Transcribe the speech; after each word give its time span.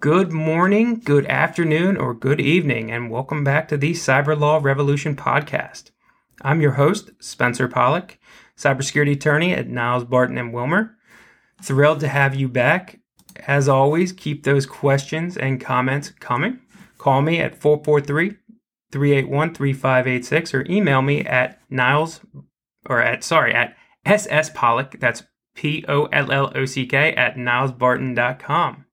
Good 0.00 0.30
morning, 0.30 1.00
good 1.00 1.26
afternoon, 1.26 1.96
or 1.96 2.14
good 2.14 2.40
evening, 2.40 2.88
and 2.88 3.10
welcome 3.10 3.42
back 3.42 3.66
to 3.66 3.76
the 3.76 3.94
Cyber 3.94 4.38
Law 4.38 4.60
Revolution 4.62 5.16
podcast. 5.16 5.90
I'm 6.40 6.60
your 6.60 6.74
host, 6.74 7.10
Spencer 7.18 7.66
Pollock, 7.66 8.16
cybersecurity 8.56 9.14
attorney 9.14 9.52
at 9.52 9.68
Niles 9.68 10.04
Barton 10.04 10.38
and 10.38 10.54
Wilmer. 10.54 10.96
Thrilled 11.60 11.98
to 11.98 12.06
have 12.06 12.36
you 12.36 12.48
back. 12.48 13.00
As 13.48 13.68
always, 13.68 14.12
keep 14.12 14.44
those 14.44 14.66
questions 14.66 15.36
and 15.36 15.60
comments 15.60 16.10
coming. 16.10 16.60
Call 16.96 17.20
me 17.20 17.40
at 17.40 17.60
443 17.60 18.36
381 18.92 19.52
3586 19.52 20.54
or 20.54 20.64
email 20.70 21.02
me 21.02 21.24
at 21.24 21.60
Niles 21.68 22.20
or 22.88 23.02
at 23.02 23.24
sorry 23.24 23.52
at 23.52 23.74
SS 24.04 24.50
Pollock. 24.50 25.00
That's 25.00 25.24
P 25.56 25.84
O 25.88 26.04
L 26.12 26.30
L 26.30 26.52
O 26.54 26.66
C 26.66 26.86
K 26.86 27.12
at 27.14 27.34
nilesbarton.com. 27.34 28.84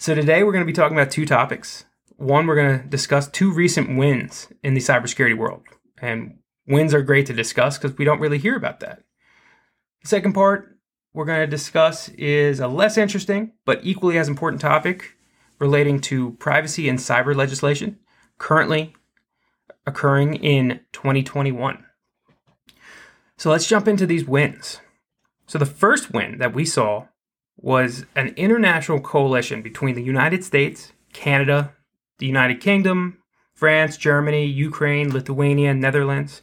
So 0.00 0.14
today 0.14 0.44
we're 0.44 0.52
going 0.52 0.62
to 0.62 0.66
be 0.66 0.72
talking 0.72 0.96
about 0.96 1.10
two 1.10 1.26
topics. 1.26 1.84
One, 2.18 2.46
we're 2.46 2.54
going 2.54 2.78
to 2.78 2.86
discuss 2.86 3.28
two 3.28 3.52
recent 3.52 3.98
wins 3.98 4.46
in 4.62 4.74
the 4.74 4.80
cybersecurity 4.80 5.36
world. 5.36 5.64
And 6.00 6.38
wins 6.68 6.94
are 6.94 7.02
great 7.02 7.26
to 7.26 7.32
discuss 7.32 7.76
because 7.76 7.98
we 7.98 8.04
don't 8.04 8.20
really 8.20 8.38
hear 8.38 8.54
about 8.54 8.78
that. 8.78 9.02
The 10.02 10.08
second 10.08 10.34
part 10.34 10.78
we're 11.12 11.24
going 11.24 11.40
to 11.40 11.48
discuss 11.48 12.10
is 12.10 12.60
a 12.60 12.68
less 12.68 12.96
interesting 12.96 13.54
but 13.64 13.80
equally 13.82 14.18
as 14.18 14.28
important 14.28 14.62
topic 14.62 15.16
relating 15.58 16.00
to 16.02 16.30
privacy 16.34 16.88
and 16.88 17.00
cyber 17.00 17.34
legislation 17.34 17.98
currently 18.38 18.94
occurring 19.84 20.36
in 20.36 20.78
2021. 20.92 21.84
So 23.36 23.50
let's 23.50 23.66
jump 23.66 23.88
into 23.88 24.06
these 24.06 24.24
wins. 24.24 24.80
So 25.48 25.58
the 25.58 25.66
first 25.66 26.12
win 26.12 26.38
that 26.38 26.54
we 26.54 26.64
saw 26.64 27.08
was 27.58 28.06
an 28.14 28.28
international 28.36 29.00
coalition 29.00 29.62
between 29.62 29.94
the 29.94 30.02
United 30.02 30.44
States, 30.44 30.92
Canada, 31.12 31.74
the 32.18 32.26
United 32.26 32.60
Kingdom, 32.60 33.18
France, 33.54 33.96
Germany, 33.96 34.46
Ukraine, 34.46 35.12
Lithuania, 35.12 35.74
Netherlands 35.74 36.40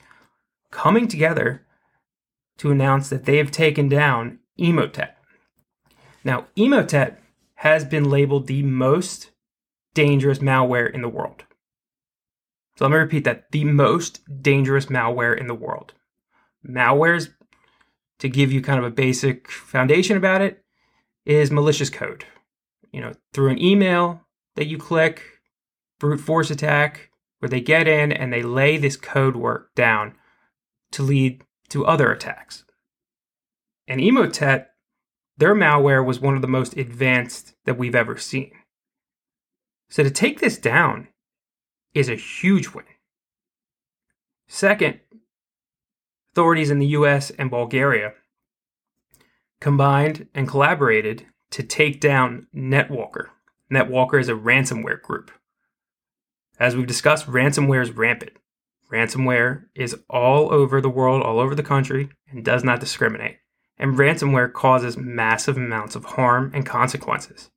coming 0.72 1.08
together 1.08 1.66
to 2.58 2.72
announce 2.72 3.10
that 3.10 3.26
they 3.26 3.38
have 3.38 3.52
taken 3.52 3.88
down 3.88 4.40
Emotet. 4.60 5.12
Now, 6.26 6.48
Emotet 6.58 7.16
has 7.56 7.86
been 7.86 8.10
labeled 8.10 8.48
the 8.48 8.64
most 8.64 9.32
dangerous 9.94 10.40
malware 10.40 10.94
in 10.94 11.02
the 11.02 11.10
world. 11.10 11.46
So 12.78 12.86
let 12.86 12.92
me 12.92 12.98
repeat 12.98 13.24
that 13.24 13.52
the 13.52 13.64
most 13.64 14.20
dangerous 14.42 14.88
malware 14.88 15.38
in 15.40 15.48
the 15.48 15.56
world. 15.56 15.94
Malwares, 16.68 17.30
to 18.20 18.28
give 18.28 18.52
you 18.52 18.62
kind 18.62 18.80
of 18.80 18.86
a 18.86 18.92
basic 18.92 19.50
foundation 19.50 20.18
about 20.18 20.42
it, 20.42 20.65
is 21.26 21.52
malicious 21.52 21.90
code. 21.90 22.26
You 22.92 23.02
know, 23.02 23.14
through 23.34 23.50
an 23.50 23.62
email 23.62 24.22
that 24.56 24.68
you 24.68 24.78
click, 24.78 25.22
brute 26.00 26.20
force 26.20 26.50
attack, 26.50 27.10
where 27.40 27.50
they 27.50 27.62
get 27.62 27.88
in 27.88 28.12
and 28.12 28.32
they 28.32 28.44
lay 28.44 28.78
this 28.78 28.96
code 28.96 29.36
work 29.36 29.74
down 29.76 30.16
to 30.92 31.04
lead 31.04 31.44
to 31.70 31.86
other 31.86 32.12
attacks. 32.12 32.64
And 33.88 34.00
Emotet, 34.00 34.68
their 35.38 35.54
malware 35.54 36.06
was 36.06 36.20
one 36.20 36.36
of 36.36 36.42
the 36.42 36.48
most 36.48 36.78
advanced 36.78 37.54
that 37.66 37.78
we've 37.78 37.96
ever 37.96 38.18
seen. 38.18 38.52
So 39.90 40.04
to 40.04 40.10
take 40.10 40.40
this 40.40 40.58
down 40.58 41.10
is 41.94 42.10
a 42.10 42.16
huge 42.16 42.70
win. 42.70 42.86
Second, 44.48 45.00
authorities 46.32 46.70
in 46.70 46.80
the 46.80 46.88
US 46.88 47.32
and 47.32 47.50
Bulgaria 47.50 48.14
combined 49.66 50.28
and 50.36 50.48
collaborated 50.48 51.26
to 51.50 51.64
take 51.64 52.00
down 52.00 52.46
NetWalker. 52.56 53.30
NetWalker 53.74 54.20
is 54.22 54.30
a 54.30 54.34
ransomware 54.34 55.02
group. 55.02 55.32
As 56.60 56.76
we've 56.76 56.86
discussed, 56.86 57.26
ransomware 57.26 57.82
is 57.82 57.90
rampant. 57.90 58.34
Ransomware 58.94 59.64
is 59.74 59.98
all 60.08 60.54
over 60.54 60.80
the 60.80 60.90
world, 60.90 61.24
all 61.24 61.40
over 61.40 61.56
the 61.56 61.64
country, 61.64 62.10
and 62.30 62.46
does 62.46 62.64
not 62.64 62.80
discriminate. 62.80 63.38
And 63.80 63.98
ransomware 63.98 64.54
causes 64.54 64.98
massive 64.98 65.58
amounts 65.58 65.96
of 65.96 66.06
harm 66.06 66.52
and 66.54 66.64
consequences. 66.64 67.50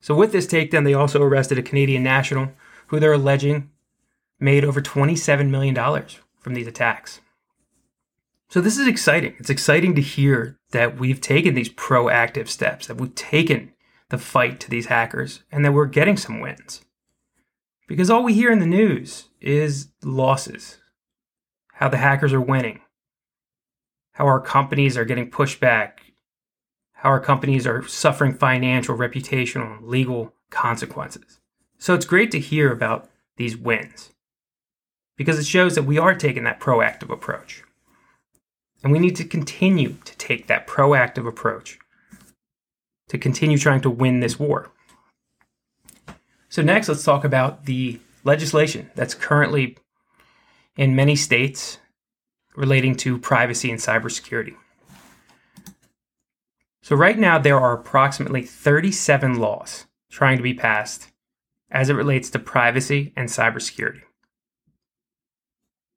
So, 0.00 0.12
with 0.12 0.32
this 0.32 0.48
takedown, 0.48 0.82
they 0.82 0.94
also 0.94 1.22
arrested 1.22 1.56
a 1.56 1.62
Canadian 1.62 2.02
national 2.02 2.50
who 2.88 2.98
they're 2.98 3.12
alleging 3.12 3.70
made 4.40 4.64
over 4.64 4.82
$27 4.82 5.50
million 5.50 5.76
from 6.36 6.54
these 6.54 6.66
attacks. 6.66 7.20
So 8.48 8.60
this 8.60 8.78
is 8.78 8.86
exciting. 8.86 9.34
It's 9.38 9.50
exciting 9.50 9.94
to 9.96 10.00
hear 10.00 10.58
that 10.70 10.98
we've 10.98 11.20
taken 11.20 11.54
these 11.54 11.68
proactive 11.68 12.48
steps, 12.48 12.86
that 12.86 13.00
we've 13.00 13.14
taken 13.14 13.72
the 14.08 14.18
fight 14.18 14.60
to 14.60 14.70
these 14.70 14.86
hackers, 14.86 15.42
and 15.50 15.64
that 15.64 15.72
we're 15.72 15.86
getting 15.86 16.16
some 16.16 16.40
wins. 16.40 16.82
Because 17.88 18.08
all 18.08 18.22
we 18.22 18.34
hear 18.34 18.50
in 18.50 18.60
the 18.60 18.66
news 18.66 19.28
is 19.40 19.88
losses, 20.02 20.78
how 21.74 21.88
the 21.88 21.96
hackers 21.96 22.32
are 22.32 22.40
winning, 22.40 22.80
how 24.12 24.26
our 24.26 24.40
companies 24.40 24.96
are 24.96 25.04
getting 25.04 25.30
pushed 25.30 25.60
back, 25.60 26.12
how 26.92 27.10
our 27.10 27.20
companies 27.20 27.66
are 27.66 27.86
suffering 27.86 28.32
financial, 28.32 28.96
reputational, 28.96 29.78
and 29.78 29.88
legal 29.88 30.32
consequences. 30.50 31.40
So 31.78 31.94
it's 31.94 32.06
great 32.06 32.30
to 32.30 32.40
hear 32.40 32.72
about 32.72 33.10
these 33.36 33.56
wins 33.56 34.12
because 35.16 35.38
it 35.38 35.46
shows 35.46 35.74
that 35.74 35.82
we 35.82 35.98
are 35.98 36.14
taking 36.14 36.44
that 36.44 36.60
proactive 36.60 37.10
approach. 37.10 37.62
And 38.86 38.92
we 38.92 39.00
need 39.00 39.16
to 39.16 39.24
continue 39.24 39.96
to 40.04 40.16
take 40.16 40.46
that 40.46 40.68
proactive 40.68 41.26
approach 41.26 41.80
to 43.08 43.18
continue 43.18 43.58
trying 43.58 43.80
to 43.80 43.90
win 43.90 44.20
this 44.20 44.38
war. 44.38 44.70
So, 46.48 46.62
next, 46.62 46.88
let's 46.88 47.02
talk 47.02 47.24
about 47.24 47.64
the 47.64 47.98
legislation 48.22 48.92
that's 48.94 49.12
currently 49.12 49.76
in 50.76 50.94
many 50.94 51.16
states 51.16 51.78
relating 52.54 52.94
to 52.98 53.18
privacy 53.18 53.72
and 53.72 53.80
cybersecurity. 53.80 54.54
So, 56.84 56.94
right 56.94 57.18
now, 57.18 57.40
there 57.40 57.58
are 57.58 57.72
approximately 57.72 58.42
37 58.42 59.40
laws 59.40 59.86
trying 60.12 60.36
to 60.36 60.44
be 60.44 60.54
passed 60.54 61.10
as 61.72 61.90
it 61.90 61.94
relates 61.94 62.30
to 62.30 62.38
privacy 62.38 63.12
and 63.16 63.28
cybersecurity. 63.28 64.02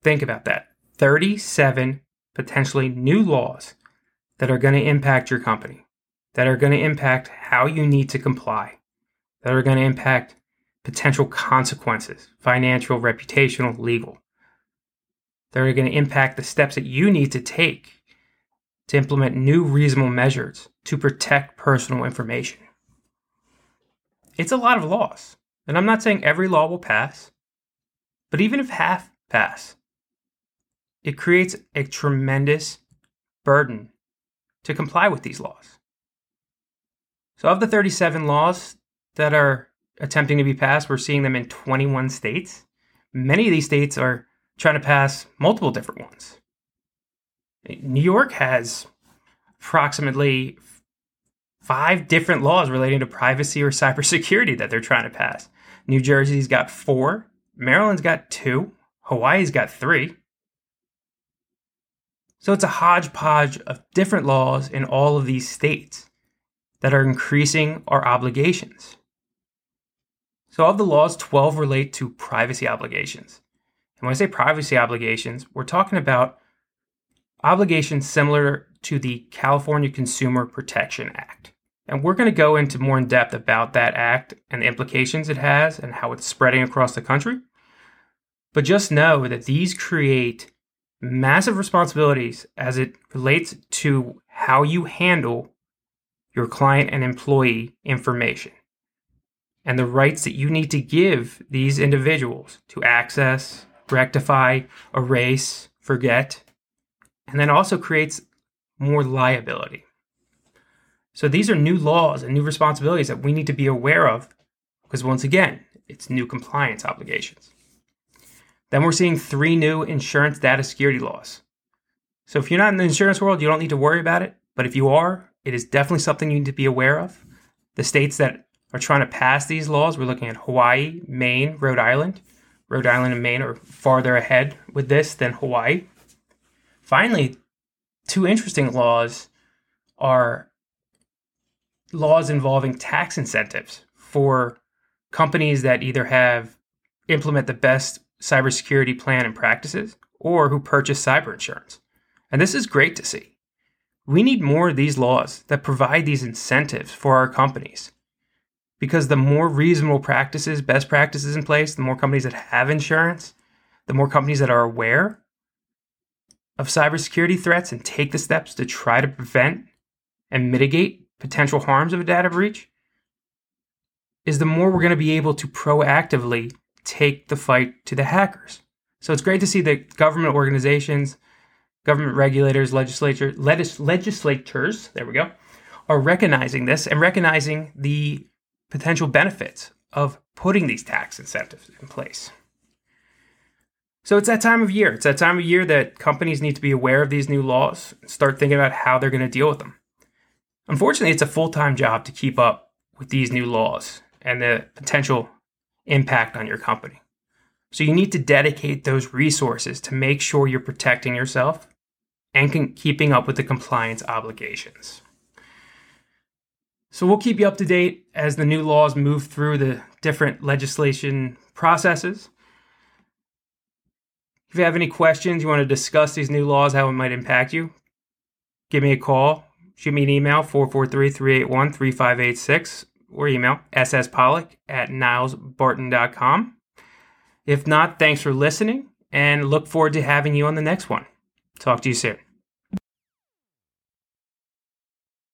Think 0.02 0.24
about 0.24 0.46
that 0.46 0.70
37 0.98 2.02
potentially 2.40 2.88
new 2.88 3.22
laws 3.22 3.74
that 4.38 4.50
are 4.50 4.58
going 4.58 4.74
to 4.74 4.90
impact 4.90 5.30
your 5.30 5.42
company, 5.42 5.86
that 6.36 6.48
are 6.48 6.56
going 6.56 6.72
to 6.72 6.80
impact 6.80 7.28
how 7.28 7.66
you 7.66 7.86
need 7.86 8.08
to 8.08 8.18
comply, 8.18 8.78
that 9.44 9.52
are 9.52 9.62
going 9.62 9.76
to 9.76 9.84
impact 9.84 10.36
potential 10.86 11.26
consequences 11.26 12.30
financial, 12.40 12.98
reputational, 12.98 13.78
legal. 13.78 14.20
That 15.52 15.60
are 15.60 15.74
going 15.74 15.92
to 15.92 15.98
impact 15.98 16.38
the 16.38 16.44
steps 16.44 16.76
that 16.76 16.86
you 16.86 17.12
need 17.12 17.34
to 17.34 17.42
take 17.42 18.04
to 18.88 18.96
implement 18.96 19.36
new 19.36 19.62
reasonable 19.62 20.10
measures 20.10 20.70
to 20.86 20.98
protect 20.98 21.58
personal 21.58 22.06
information. 22.06 22.62
It's 24.38 24.54
a 24.54 24.58
lot 24.58 24.78
of 24.78 24.86
laws, 24.86 25.36
and 25.68 25.78
I'm 25.78 25.86
not 25.86 26.02
saying 26.02 26.24
every 26.24 26.48
law 26.48 26.68
will 26.68 26.80
pass, 26.80 27.32
but 28.32 28.40
even 28.40 28.62
if 28.62 28.70
half 28.70 29.12
pass, 29.30 29.76
it 31.04 31.18
creates 31.18 31.56
a 31.76 31.84
tremendous 31.84 32.80
burden 33.46 33.90
to 34.64 34.74
comply 34.74 35.08
with 35.08 35.24
these 35.24 35.40
laws. 35.40 35.80
So, 37.38 37.48
of 37.48 37.60
the 37.60 37.68
37 37.68 38.28
laws 38.28 38.76
that 39.16 39.34
are 39.34 39.70
attempting 40.00 40.38
to 40.38 40.44
be 40.44 40.54
passed, 40.54 40.90
we're 40.90 40.98
seeing 40.98 41.24
them 41.24 41.36
in 41.36 41.46
21 41.46 42.10
states. 42.10 42.66
Many 43.14 43.48
of 43.48 43.52
these 43.52 43.66
states 43.66 43.98
are 43.98 44.28
trying 44.58 44.76
to 44.76 44.86
pass 44.86 45.26
multiple 45.40 45.72
different 45.72 46.02
ones. 46.02 46.38
New 47.82 48.02
York 48.02 48.34
has 48.34 48.88
approximately 49.60 50.58
five 51.62 52.08
different 52.08 52.42
laws 52.42 52.70
relating 52.70 53.00
to 53.00 53.06
privacy 53.06 53.62
or 53.62 53.72
cybersecurity 53.72 54.58
that 54.58 54.70
they're 54.70 54.80
trying 54.80 55.04
to 55.04 55.10
pass. 55.10 55.50
New 55.88 56.00
Jersey's 56.00 56.48
got 56.48 56.70
four, 56.70 57.28
Maryland's 57.56 58.02
got 58.02 58.30
two, 58.30 58.72
Hawaii's 59.02 59.52
got 59.52 59.70
three. 59.70 60.16
So 62.40 62.54
it's 62.54 62.64
a 62.64 62.68
hodgepodge 62.68 63.60
of 63.60 63.84
different 63.94 64.26
laws 64.26 64.70
in 64.70 64.86
all 64.86 65.18
of 65.18 65.26
these 65.26 65.50
states 65.50 66.10
that 66.82 66.94
are 66.94 67.04
increasing 67.04 67.84
our 67.88 68.06
obligations. 68.06 68.96
So, 70.50 70.66
of 70.66 70.78
the 70.78 70.86
laws, 70.86 71.16
12 71.18 71.58
relate 71.58 71.94
to 71.94 72.10
privacy 72.10 72.68
obligations. 72.68 73.42
And 74.00 74.08
when 74.08 74.12
I 74.12 74.16
say 74.16 74.28
privacy 74.28 74.78
obligations, 74.78 75.46
we're 75.54 75.64
talking 75.64 75.98
about 75.98 76.40
obligations 77.44 78.10
similar 78.10 78.68
to 78.84 79.00
the 79.00 79.28
California 79.32 79.90
Consumer 79.90 80.46
Protection 80.46 81.12
Act. 81.16 81.54
And 81.88 82.04
we're 82.04 82.14
going 82.14 82.30
to 82.30 82.36
go 82.36 82.56
into 82.56 82.80
more 82.80 82.98
in 82.98 83.08
depth 83.08 83.34
about 83.34 83.74
that 83.74 83.96
act 83.96 84.34
and 84.50 84.62
the 84.62 84.68
implications 84.68 85.28
it 85.28 85.38
has 85.38 85.80
and 85.80 85.94
how 85.94 86.14
it's 86.14 86.26
spreading 86.26 86.64
across 86.64 86.96
the 86.96 87.02
country. 87.02 87.40
But 88.54 88.64
just 88.64 88.92
know 88.92 89.28
that 89.28 89.46
these 89.46 89.74
create 89.74 90.52
massive 91.02 91.58
responsibilities 91.58 92.46
as 92.58 92.78
it 92.78 92.96
relates 93.14 93.56
to 93.70 94.22
how 94.28 94.64
you 94.64 94.86
handle 94.86 95.50
your 96.36 96.48
client 96.48 96.90
and 96.92 97.04
employee 97.04 97.74
information 97.84 98.52
and 99.66 99.78
the 99.78 99.86
rights 99.86 100.24
that 100.24 100.36
you 100.36 100.50
need 100.50 100.72
to 100.72 100.82
give 100.82 101.44
these 101.50 101.80
individuals 101.80 102.60
to 102.70 102.84
access, 102.84 103.66
rectify, 103.90 104.62
erase, 104.96 105.70
forget, 105.80 106.44
and 107.28 107.40
then 107.40 107.50
also 107.50 107.78
creates 107.78 108.22
more 108.78 109.04
liability. 109.04 109.84
So 111.14 111.28
these 111.28 111.50
are 111.50 111.56
new 111.56 111.78
laws 111.78 112.24
and 112.24 112.34
new 112.34 112.42
responsibilities 112.42 113.10
that 113.10 113.22
we 113.22 113.34
need 113.34 113.48
to 113.48 113.54
be 113.54 113.68
aware 113.68 114.08
of 114.08 114.30
because, 114.84 115.04
once 115.04 115.24
again, 115.24 115.66
it's 115.88 116.10
new 116.10 116.26
compliance 116.26 116.86
obligations. 116.86 117.52
Then 118.72 118.84
we're 118.84 118.92
seeing 118.92 119.18
three 119.18 119.56
new 119.56 119.84
insurance 119.84 120.40
data 120.40 120.64
security 120.64 121.00
laws. 121.00 121.42
So 122.28 122.40
if 122.40 122.52
you're 122.52 122.60
not 122.60 122.74
in 122.74 122.78
the 122.78 122.84
insurance 122.84 123.20
world, 123.20 123.42
you 123.42 123.48
don't 123.48 123.60
need 123.60 123.70
to 123.70 123.78
worry 123.78 124.00
about 124.00 124.22
it. 124.22 124.36
But 124.56 124.66
if 124.66 124.76
you 124.76 124.90
are, 124.90 125.32
it 125.44 125.54
is 125.54 125.66
definitely 125.66 126.00
something 126.00 126.30
you 126.30 126.40
need 126.40 126.46
to 126.46 126.52
be 126.52 126.66
aware 126.66 127.00
of. 127.00 127.26
The 127.76 127.84
states 127.84 128.18
that 128.18 128.46
are 128.74 128.80
trying 128.80 129.00
to 129.00 129.08
pass 129.08 129.48
these 129.48 129.70
laws, 129.70 129.98
we're 129.98 130.06
looking 130.06 130.28
at 130.28 130.38
Hawaii, 130.38 131.02
Maine, 131.08 131.58
Rhode 131.60 131.80
Island. 131.80 132.22
Rhode 132.68 132.86
Island 132.86 133.14
and 133.14 133.24
Maine 133.24 133.42
are 133.42 133.56
farther 133.56 134.16
ahead 134.16 134.56
with 134.72 134.90
this 134.90 135.16
than 135.16 135.34
Hawaii. 135.34 135.86
Finally, 136.82 137.38
two 138.08 138.28
interesting 138.28 138.72
laws 138.74 139.30
are 139.98 140.52
laws 141.92 142.30
involving 142.30 142.76
tax 142.76 143.18
incentives 143.18 143.86
for 143.96 144.58
companies 145.12 145.64
that 145.64 145.82
either 145.82 146.06
have 146.06 146.58
implement 147.08 147.48
the 147.48 147.54
best 147.54 148.00
cybersecurity 148.22 149.00
plan 149.00 149.26
and 149.26 149.36
practices 149.36 149.98
or 150.20 150.50
who 150.50 150.60
purchase 150.60 151.04
cyber 151.04 151.34
insurance. 151.34 151.80
And 152.32 152.42
this 152.42 152.54
is 152.54 152.68
great 152.68 152.96
to 152.98 153.06
see. 153.06 153.38
We 154.06 154.24
need 154.24 154.42
more 154.42 154.70
of 154.70 154.76
these 154.76 154.98
laws 154.98 155.44
that 155.48 155.64
provide 155.64 156.06
these 156.06 156.24
incentives 156.24 156.92
for 156.92 157.16
our 157.16 157.30
companies. 157.30 157.92
Because 158.80 159.08
the 159.08 159.16
more 159.16 159.48
reasonable 159.50 160.00
practices, 160.00 160.62
best 160.62 160.90
practices 160.90 161.36
in 161.36 161.44
place, 161.44 161.76
the 161.76 161.82
more 161.82 161.96
companies 161.96 162.24
that 162.24 162.34
have 162.34 162.70
insurance, 162.70 163.36
the 163.88 163.94
more 163.94 164.10
companies 164.10 164.40
that 164.40 164.50
are 164.50 164.62
aware 164.62 165.20
of 166.58 166.68
cybersecurity 166.68 167.40
threats 167.40 167.72
and 167.72 167.84
take 167.84 168.12
the 168.12 168.18
steps 168.18 168.54
to 168.56 168.66
try 168.66 169.02
to 169.02 169.08
prevent 169.08 169.66
and 170.32 170.52
mitigate 170.52 171.08
potential 171.20 171.60
harms 171.60 171.94
of 171.94 172.00
a 172.00 172.04
data 172.04 172.30
breach, 172.30 172.70
is 174.26 174.40
the 174.40 174.46
more 174.46 174.70
we're 174.70 174.82
going 174.82 174.90
to 174.92 174.96
be 174.96 175.12
able 175.12 175.34
to 175.34 175.48
proactively 175.48 176.54
take 176.90 177.28
the 177.28 177.36
fight 177.36 177.86
to 177.86 177.96
the 177.96 178.04
hackers. 178.04 178.62
So 179.00 179.14
it's 179.14 179.22
great 179.22 179.40
to 179.42 179.48
see 179.48 179.62
that 179.62 179.96
government 179.96 180.34
organizations, 180.34 181.18
government 181.86 182.18
regulators, 182.18 182.74
legislature, 182.74 183.32
legis- 183.38 183.80
legislators, 183.80 184.90
there 184.90 185.06
we 185.06 185.14
go, 185.14 185.32
are 185.88 186.00
recognizing 186.00 186.66
this 186.66 186.88
and 186.88 187.00
recognizing 187.00 187.72
the 187.76 188.28
potential 188.72 189.08
benefits 189.08 189.72
of 189.94 190.20
putting 190.36 190.68
these 190.68 190.84
tax 190.84 191.20
incentives 191.20 191.70
in 191.80 191.88
place. 191.88 192.32
So 194.04 194.18
it's 194.18 194.28
that 194.28 194.42
time 194.42 194.64
of 194.64 194.72
year. 194.72 194.94
It's 194.94 195.04
that 195.04 195.18
time 195.18 195.38
of 195.38 195.46
year 195.46 195.66
that 195.66 196.00
companies 196.00 196.42
need 196.42 196.56
to 196.56 196.62
be 196.62 196.72
aware 196.72 197.04
of 197.04 197.12
these 197.12 197.30
new 197.30 197.44
laws 197.44 197.94
and 198.02 198.10
start 198.10 198.40
thinking 198.40 198.58
about 198.58 198.72
how 198.72 198.98
they're 198.98 199.10
going 199.12 199.22
to 199.22 199.30
deal 199.30 199.50
with 199.50 199.60
them. 199.60 199.76
Unfortunately, 200.68 201.12
it's 201.12 201.22
a 201.22 201.28
full 201.28 201.50
time 201.50 201.76
job 201.76 202.04
to 202.06 202.12
keep 202.12 202.40
up 202.40 202.72
with 202.98 203.10
these 203.10 203.32
new 203.32 203.46
laws 203.46 204.02
and 204.22 204.42
the 204.42 204.66
potential 204.76 205.30
impact 205.90 206.38
on 206.38 206.48
your 206.48 206.58
company. 206.58 207.02
So 207.72 207.84
you 207.84 207.94
need 207.94 208.12
to 208.14 208.20
dedicate 208.20 208.84
those 208.84 209.14
resources 209.14 209.80
to 209.82 209.94
make 209.94 210.22
sure 210.22 210.48
you're 210.48 210.60
protecting 210.60 211.16
yourself 211.16 211.68
and 212.34 212.76
keeping 212.76 213.12
up 213.12 213.28
with 213.28 213.36
the 213.36 213.44
compliance 213.44 214.04
obligations. 214.08 215.02
So 216.92 217.06
we'll 217.06 217.18
keep 217.18 217.40
you 217.40 217.48
up 217.48 217.58
to 217.58 217.66
date 217.66 218.08
as 218.16 218.36
the 218.36 218.46
new 218.46 218.64
laws 218.64 218.96
move 218.96 219.28
through 219.28 219.60
the 219.60 219.82
different 220.02 220.44
legislation 220.44 221.38
processes. 221.54 222.30
If 224.50 224.58
you 224.58 224.64
have 224.64 224.76
any 224.76 224.88
questions, 224.88 225.44
you 225.44 225.50
want 225.50 225.60
to 225.60 225.66
discuss 225.66 226.16
these 226.16 226.32
new 226.32 226.48
laws, 226.48 226.74
how 226.74 226.90
it 226.90 226.94
might 226.94 227.12
impact 227.12 227.54
you, 227.54 227.72
give 228.72 228.82
me 228.82 228.92
a 228.92 228.98
call. 228.98 229.46
Shoot 229.76 229.94
me 229.94 230.04
an 230.04 230.10
email, 230.10 230.44
443 230.44 231.10
381 231.10 231.72
3586, 231.72 232.86
or 233.12 233.28
email 233.28 233.60
sspollock 233.74 234.52
at 234.68 234.90
nilesbarton.com. 234.90 236.56
If 237.46 237.66
not, 237.66 238.00
thanks 238.00 238.22
for 238.22 238.34
listening 238.34 238.90
and 239.12 239.50
look 239.50 239.68
forward 239.68 239.94
to 239.94 240.02
having 240.02 240.36
you 240.36 240.46
on 240.46 240.56
the 240.56 240.62
next 240.62 240.90
one. 240.90 241.06
Talk 241.60 241.82
to 241.82 241.90
you 241.90 241.96
soon. 241.96 242.18